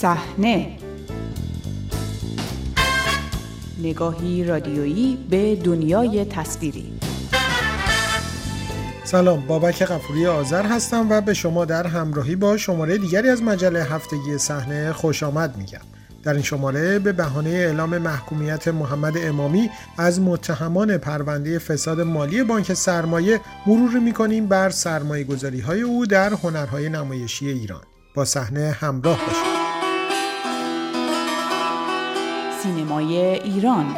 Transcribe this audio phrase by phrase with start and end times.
[0.00, 0.76] صحنه.
[3.82, 6.92] نگاهی رادیویی به دنیای تصویری.
[9.04, 13.84] سلام بابک قفوری آذر هستم و به شما در همراهی با شماره دیگری از مجله
[13.84, 15.80] هفتگی صحنه خوش آمد میگم.
[16.22, 22.74] در این شماره به بهانه اعلام محکومیت محمد امامی از متهمان پرونده فساد مالی بانک
[22.74, 27.82] سرمایه مرور می‌کنیم بر سرمایه گذاری های او در هنرهای نمایشی ایران.
[28.14, 29.59] با صحنه همراه باشید.
[32.62, 33.94] سینمای ایران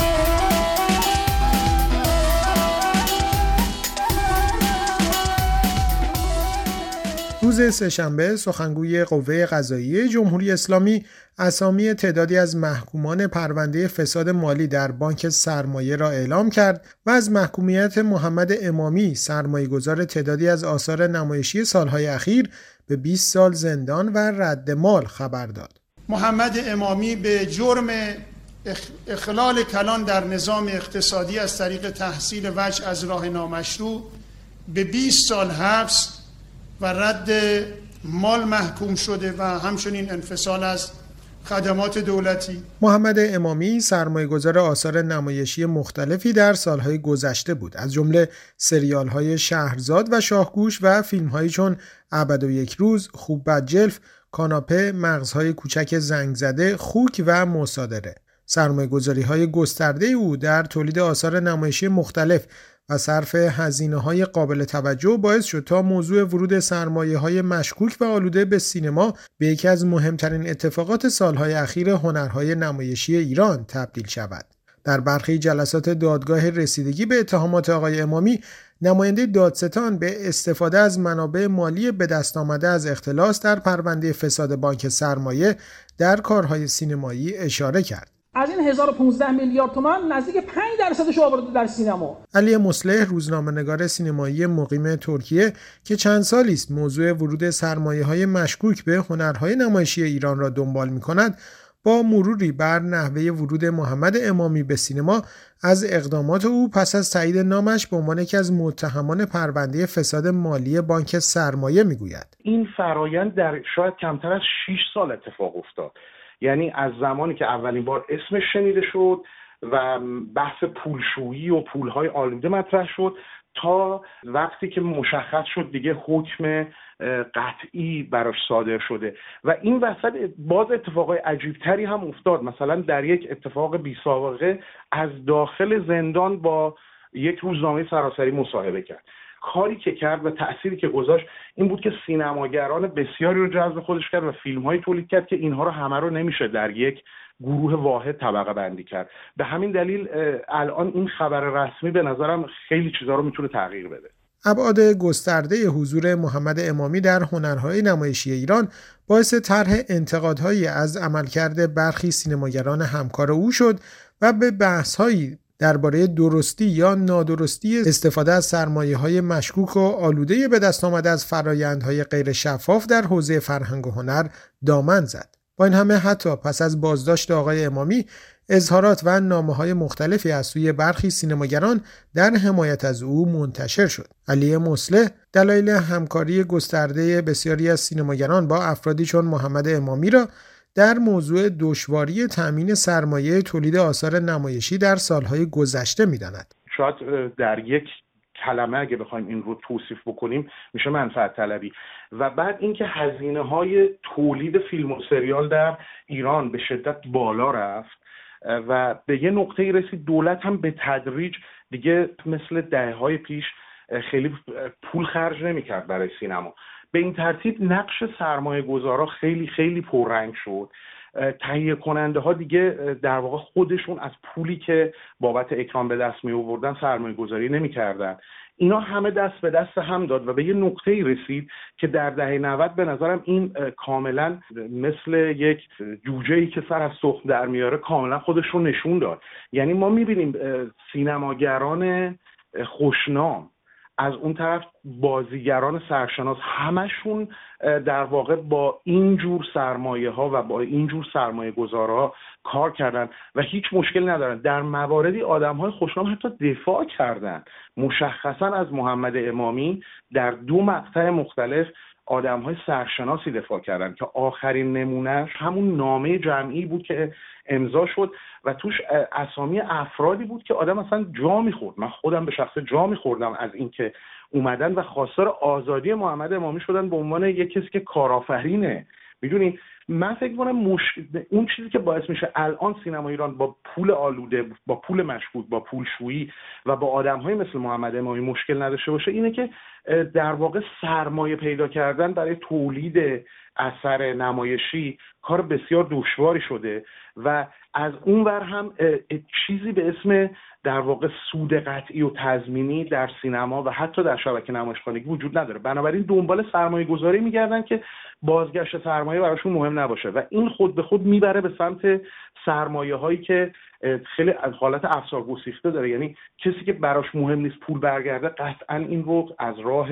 [7.43, 11.05] روز سهشنبه سخنگوی قوه قضایی جمهوری اسلامی
[11.39, 17.31] اسامی تعدادی از محکومان پرونده فساد مالی در بانک سرمایه را اعلام کرد و از
[17.31, 19.17] محکومیت محمد امامی
[19.71, 22.51] گذار تعدادی از آثار نمایشی سالهای اخیر
[22.87, 25.81] به 20 سال زندان و رد مال خبر داد.
[26.09, 27.87] محمد امامی به جرم
[29.07, 34.03] اخلال کلان در نظام اقتصادی از طریق تحصیل وجه از راه نامشروع
[34.75, 36.09] به 20 سال حبس
[36.81, 37.31] و رد
[38.05, 40.91] مال محکوم شده و همچنین انفصال از
[41.45, 42.63] خدمات دولتی.
[42.81, 47.77] محمد امامی سرمایه‌گذار آثار نمایشی مختلفی در سالهای گذشته بود.
[47.77, 51.77] از جمله سریال های شهرزاد و شاهگوش و فیلم هایی چون
[52.13, 58.15] ابد و یک روز خوب بد جلف کاناپه مغزهای کوچک زنگ زده خوک و مصادره.
[58.55, 62.47] سرمایه های گسترده او در تولید آثار نمایشی مختلف
[62.89, 68.05] و صرف هزینه های قابل توجه باعث شد تا موضوع ورود سرمایه های مشکوک و
[68.05, 74.45] آلوده به سینما به یکی از مهمترین اتفاقات سالهای اخیر هنرهای نمایشی ایران تبدیل شود.
[74.85, 78.41] در برخی جلسات دادگاه رسیدگی به اتهامات آقای امامی
[78.83, 84.57] نماینده دادستان به استفاده از منابع مالی به دست آمده از اختلاس در پرونده فساد
[84.57, 85.57] بانک سرمایه
[85.99, 88.12] در کارهای سینمایی اشاره کرد.
[88.35, 92.25] از این 1015 میلیارد تومان نزدیک 5 درصدش آورده در سینما.
[92.35, 95.53] علی مصلح روزنامه‌نگار سینمایی مقیم ترکیه
[95.85, 100.89] که چند سالی است موضوع ورود سرمایه های مشکوک به هنرهای نمایشی ایران را دنبال
[100.89, 101.39] می کند
[101.85, 105.23] با مروری بر نحوه ورود محمد امامی به سینما
[105.63, 110.81] از اقدامات او پس از تایید نامش به عنوان یکی از متهمان پرونده فساد مالی
[110.81, 112.27] بانک سرمایه می‌گوید.
[112.39, 115.91] این فرایند در شاید کمتر از 6 سال اتفاق افتاد.
[116.43, 119.21] یعنی از زمانی که اولین بار اسمش شنیده شد
[119.63, 120.01] و
[120.35, 123.17] بحث پولشویی و پولهای آلوده مطرح شد
[123.55, 126.67] تا وقتی که مشخص شد دیگه حکم
[127.35, 129.17] قطعی براش صادر شده.
[129.45, 132.43] و این وسط باز اتفاقای عجیبتری هم افتاد.
[132.43, 134.59] مثلا در یک اتفاق بی سابقه
[134.93, 136.75] از داخل زندان با
[137.13, 139.05] یک روزنامه سراسری مصاحبه کرد.
[139.43, 144.11] کاری که کرد و تأثیری که گذاشت این بود که سینماگران بسیاری رو جذب خودش
[144.13, 147.03] کرد و فیلم هایی تولید کرد که اینها رو همه رو نمیشه در یک
[147.41, 149.11] گروه واحد طبقه بندی کرد.
[149.37, 150.09] به همین دلیل
[150.49, 154.09] الان این خبر رسمی به نظرم خیلی چیزها رو می‌تونه تغییر بده.
[154.45, 158.69] ابعاد گسترده حضور محمد امامی در هنرهای نمایشی ایران
[159.09, 163.77] باعث طرح انتقادهایی از عملکرد برخی سینماگران همکار او شد
[164.23, 170.59] و به بحثهایی درباره درستی یا نادرستی استفاده از سرمایه های مشکوک و آلوده به
[170.59, 174.27] دست آمده از فرایندهای غیر شفاف در حوزه فرهنگ و هنر
[174.67, 175.29] دامن زد.
[175.57, 178.07] با این همه حتی پس از بازداشت آقای امامی
[178.49, 181.81] اظهارات و نامه های مختلفی از سوی برخی سینماگران
[182.15, 184.09] در حمایت از او منتشر شد.
[184.29, 190.29] علی مسلح دلایل همکاری گسترده بسیاری از سینماگران با افرادی چون محمد امامی را
[190.77, 196.55] در موضوع دشواری تأمین سرمایه تولید آثار نمایشی در سالهای گذشته می‌داند.
[196.77, 196.95] شاید
[197.35, 197.89] در یک
[198.45, 201.73] کلمه اگه بخوایم این رو توصیف بکنیم میشه منفعت طلبی
[202.13, 207.99] و بعد اینکه هزینه های تولید فیلم و سریال در ایران به شدت بالا رفت
[208.69, 211.35] و به یه نقطه رسید دولت هم به تدریج
[211.71, 213.45] دیگه مثل دهه های پیش
[214.11, 214.37] خیلی
[214.83, 216.55] پول خرج نمی‌کرد برای سینما
[216.93, 220.71] به این ترتیب نقش سرمایه گذارا خیلی خیلی پررنگ شد
[221.41, 226.33] تهیه کننده ها دیگه در واقع خودشون از پولی که بابت اکرام به دست می
[226.33, 228.17] آوردن سرمایه گذاری نمی کردن.
[228.57, 232.39] اینا همه دست به دست هم داد و به یه نقطه رسید که در دهه
[232.39, 234.39] 90 به نظرم این کاملا
[234.71, 235.69] مثل یک
[236.05, 239.23] جوجه ای که سر از سخت در میاره کاملا خودش رو نشون داد
[239.53, 240.35] یعنی ما می‌بینیم
[240.93, 242.15] سینماگران
[242.65, 243.49] خوشنام
[244.03, 247.29] از اون طرف بازیگران سرشناس همشون
[247.61, 252.15] در واقع با اینجور سرمایه ها و با اینجور سرمایه گذارها
[252.45, 254.39] کار کردن و هیچ مشکلی ندارن.
[254.39, 257.45] در مواردی آدم های خوشنام حتی دفاع کردن.
[257.77, 259.83] مشخصا از محمد امامی
[260.13, 261.67] در دو مقطع مختلف
[262.07, 267.13] آدم های سرشناسی دفاع کردن که آخرین نمونهش همون نامه جمعی بود که
[267.47, 268.13] امضا شد
[268.45, 268.75] و توش
[269.13, 271.75] اسامی افرادی بود که آدم اصلا جا می‌خورد.
[271.79, 273.93] من خودم به شخص جا میخوردم از اینکه
[274.31, 278.87] اومدن و خواستار آزادی محمد امامی شدن به عنوان یک کسی که کارآفرینه.
[279.23, 279.59] می‌دونی؟
[279.89, 280.81] من فکر کنم مش...
[281.31, 285.61] اون چیزی که باعث میشه الان سینما ایران با پول آلوده با پول مشکوک با
[285.61, 286.33] پول شویی
[286.67, 289.51] و با آدم های مثل محمد امامی مشکل نداشته باشه اینه که
[290.15, 296.85] در واقع سرمایه پیدا کردن برای تولید اثر نمایشی کار بسیار دشواری شده
[297.17, 298.73] و از اون ور هم
[299.47, 300.31] چیزی به اسم
[300.65, 305.59] در واقع سود قطعی و تضمینی در سینما و حتی در شبکه نمایشخانگی وجود نداره.
[305.59, 307.83] بنابراین دنبال سرمایه گذاری میگردن که
[308.23, 310.09] بازگشت سرمایه براشون مهم نباشه.
[310.09, 312.01] و این خود به خود می‌بره به سمت
[312.45, 313.53] سرمایه هایی که
[314.17, 315.91] خیلی از حالت افسار گسیخته داره.
[315.91, 319.89] یعنی کسی که براش مهم نیست پول برگرده قطعا این رو از راه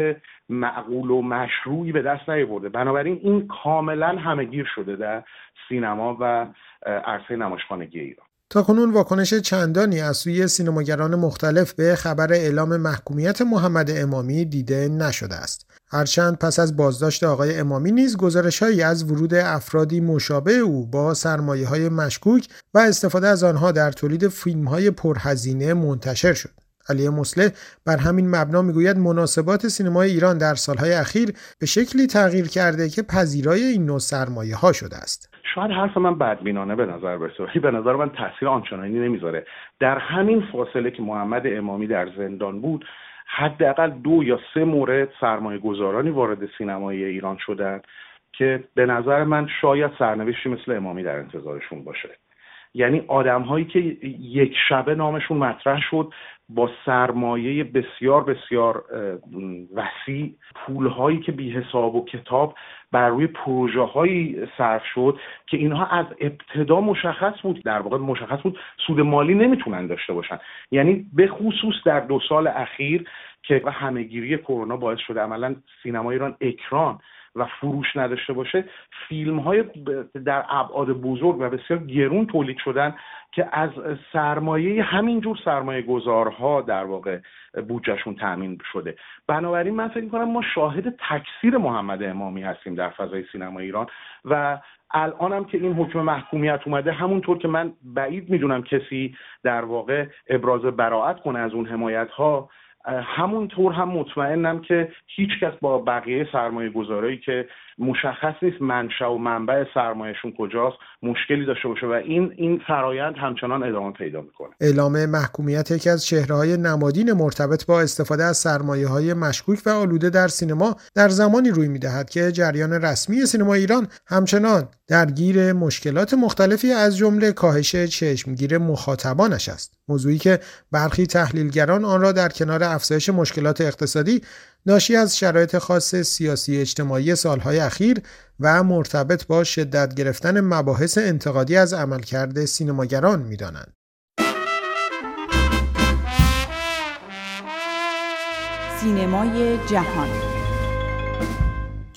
[0.48, 2.68] معقول و مشروعی به دست نیاورده.
[2.68, 5.22] بنابراین این کاملا همهگیر شده در
[5.68, 6.46] سینما و
[6.86, 8.26] عرصه نمایشخانگی ایران.
[8.50, 14.88] تا کنون واکنش چندانی از سوی سینماگران مختلف به خبر اعلام محکومیت محمد امامی دیده
[14.88, 15.69] نشده است.
[15.92, 21.68] هرچند پس از بازداشت آقای امامی نیز گزارشهایی از ورود افرادی مشابه او با سرمایه
[21.68, 26.50] های مشکوک و استفاده از آنها در تولید فیلم های پرهزینه منتشر شد.
[26.88, 27.52] علی مسله
[27.86, 31.28] بر همین مبنا می‌گوید مناسبات سینمای ایران در سالهای اخیر
[31.60, 35.30] به شکلی تغییر کرده که پذیرای این نوع سرمایه ها شده است.
[35.54, 39.46] شاید حرف من بدبینانه به نظر برسه ولی به نظر من تاثیر آنچنانی نمی‌ذاره
[39.80, 42.84] در همین فاصله که محمد امامی در زندان بود
[43.32, 47.82] حداقل دو یا سه مورد سرمایه گذارانی وارد سینمای ایران شدن
[48.32, 52.08] که به نظر من شاید سرنوشتی مثل امامی در انتظارشون باشه.
[52.74, 53.78] یعنی آدم هایی که
[54.20, 56.12] یک شبه نامشون مطرح شد
[56.48, 58.84] با سرمایه بسیار بسیار
[59.74, 62.54] وسیع پول هایی که بی حساب و کتاب
[62.92, 68.42] بر روی پروژه هایی صرف شد که اینها از ابتدا مشخص بود در واقع مشخص
[68.42, 70.38] بود سود مالی نمی‌تونن داشته باشن.
[70.70, 73.08] یعنی به خصوص در دو سال اخیر
[73.42, 76.98] که همهگیری کرونا باعث شده عملا سینما ایران اکران
[77.36, 78.64] و فروش نداشته باشه
[79.08, 79.64] فیلم های
[80.24, 82.94] در ابعاد بزرگ و بسیار گرون تولید شدن
[83.32, 83.70] که از
[84.12, 87.18] سرمایه همینجور سرمایه گذارها در واقع
[87.68, 88.96] بودجهشون تأمین شده.
[89.26, 93.86] بنابراین من فکر کنم ما شاهد تکثیر محمد امامی هستیم در فضای سینما ایران
[94.24, 94.58] و
[94.90, 100.06] الان هم که این حکم محکومیت اومده همونطور که من بعید می‌دونم کسی در واقع
[100.28, 102.48] ابراز براعت کنه از اون حمایت ها
[102.86, 107.46] همونطور هم مطمئنم که هیچ کس با بقیه سرمایه گذارایی که
[107.78, 113.62] مشخص نیست منشأ و منبع سرمایهشون کجاست مشکلی داشته باشه و این این فرایند همچنان
[113.62, 114.50] ادامه پیدا می‌کنه.
[114.60, 119.70] اعلام محکومیت یکی از چهره های نمادین مرتبط با استفاده از سرمایه های مشکوک و
[119.70, 126.14] آلوده در سینما در زمانی روی می‌دهد که جریان رسمی سینما ایران همچنان درگیر مشکلات
[126.14, 129.80] مختلفی از جمله کاهش چشمگیر مخاطبانش است.
[129.88, 130.38] موضوعی که
[130.72, 134.22] برخی تحلیلگران آن را در کنار افزایش مشکلات اقتصادی
[134.66, 137.98] ناشی از شرایط خاص سیاسی اجتماعی سالهای اخیر
[138.40, 143.72] و مرتبط با شدت گرفتن مباحث انتقادی از عملکرد سینماگران می‌دانند.
[148.80, 150.29] سینمای جهان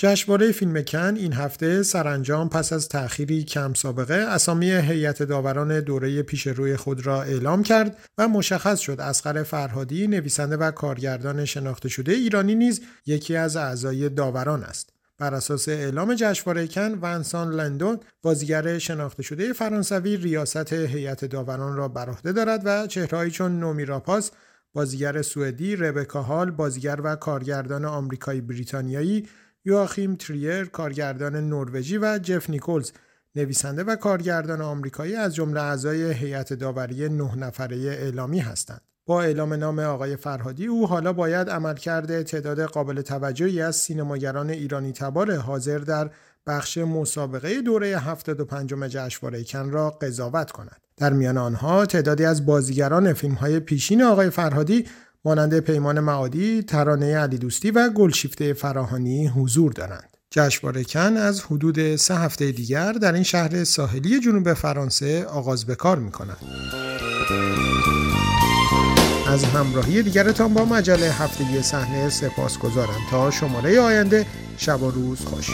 [0.03, 6.23] جشنواره فیلم کن این هفته سرانجام پس از تأخیری کم سابقه اسامی هیئت داوران دوره
[6.23, 11.89] پیش روی خود را اعلام کرد و مشخص شد اسقر فرهادی نویسنده و کارگردان شناخته
[11.89, 14.89] شده ایرانی نیز یکی از اعضای داوران است.
[15.19, 21.87] بر اساس اعلام جشنواره کن ونسان لندون بازیگر شناخته شده فرانسوی ریاست هیئت داوران را
[21.87, 24.31] بر عهده دارد و چهرهایی چون نومی راپاس
[24.73, 29.27] بازیگر سوئدی ربکا هال بازیگر و کارگردان آمریکایی بریتانیایی
[29.65, 32.91] یواخیم تریر کارگردان نروژی و جف نیکولز
[33.35, 38.81] نویسنده و کارگردان آمریکایی از جمله اعضای هیئت داوری نه نفره اعلامی هستند.
[39.05, 44.91] با اعلام نام آقای فرهادی او حالا باید عملکرد تعداد قابل توجهی از سینماگران ایرانی
[44.91, 46.09] تبار حاضر در
[46.47, 50.81] بخش مسابقه دوره 75 جشنواره کن را قضاوت کند.
[50.97, 54.85] در میان آنها تعدادی از بازیگران فیلم های پیشین آقای فرهادی
[55.25, 60.17] مانند پیمان معادی، ترانه علی دوستی و گلشیفته فراهانی حضور دارند.
[60.31, 65.75] جشنواره کن از حدود سه هفته دیگر در این شهر ساحلی جنوب فرانسه آغاز به
[65.75, 66.37] کار می کند.
[69.27, 74.25] از همراهی دیگرتان با مجله هفتگی صحنه سپاس گذارم تا شماره آینده
[74.57, 75.49] شب و روز خوش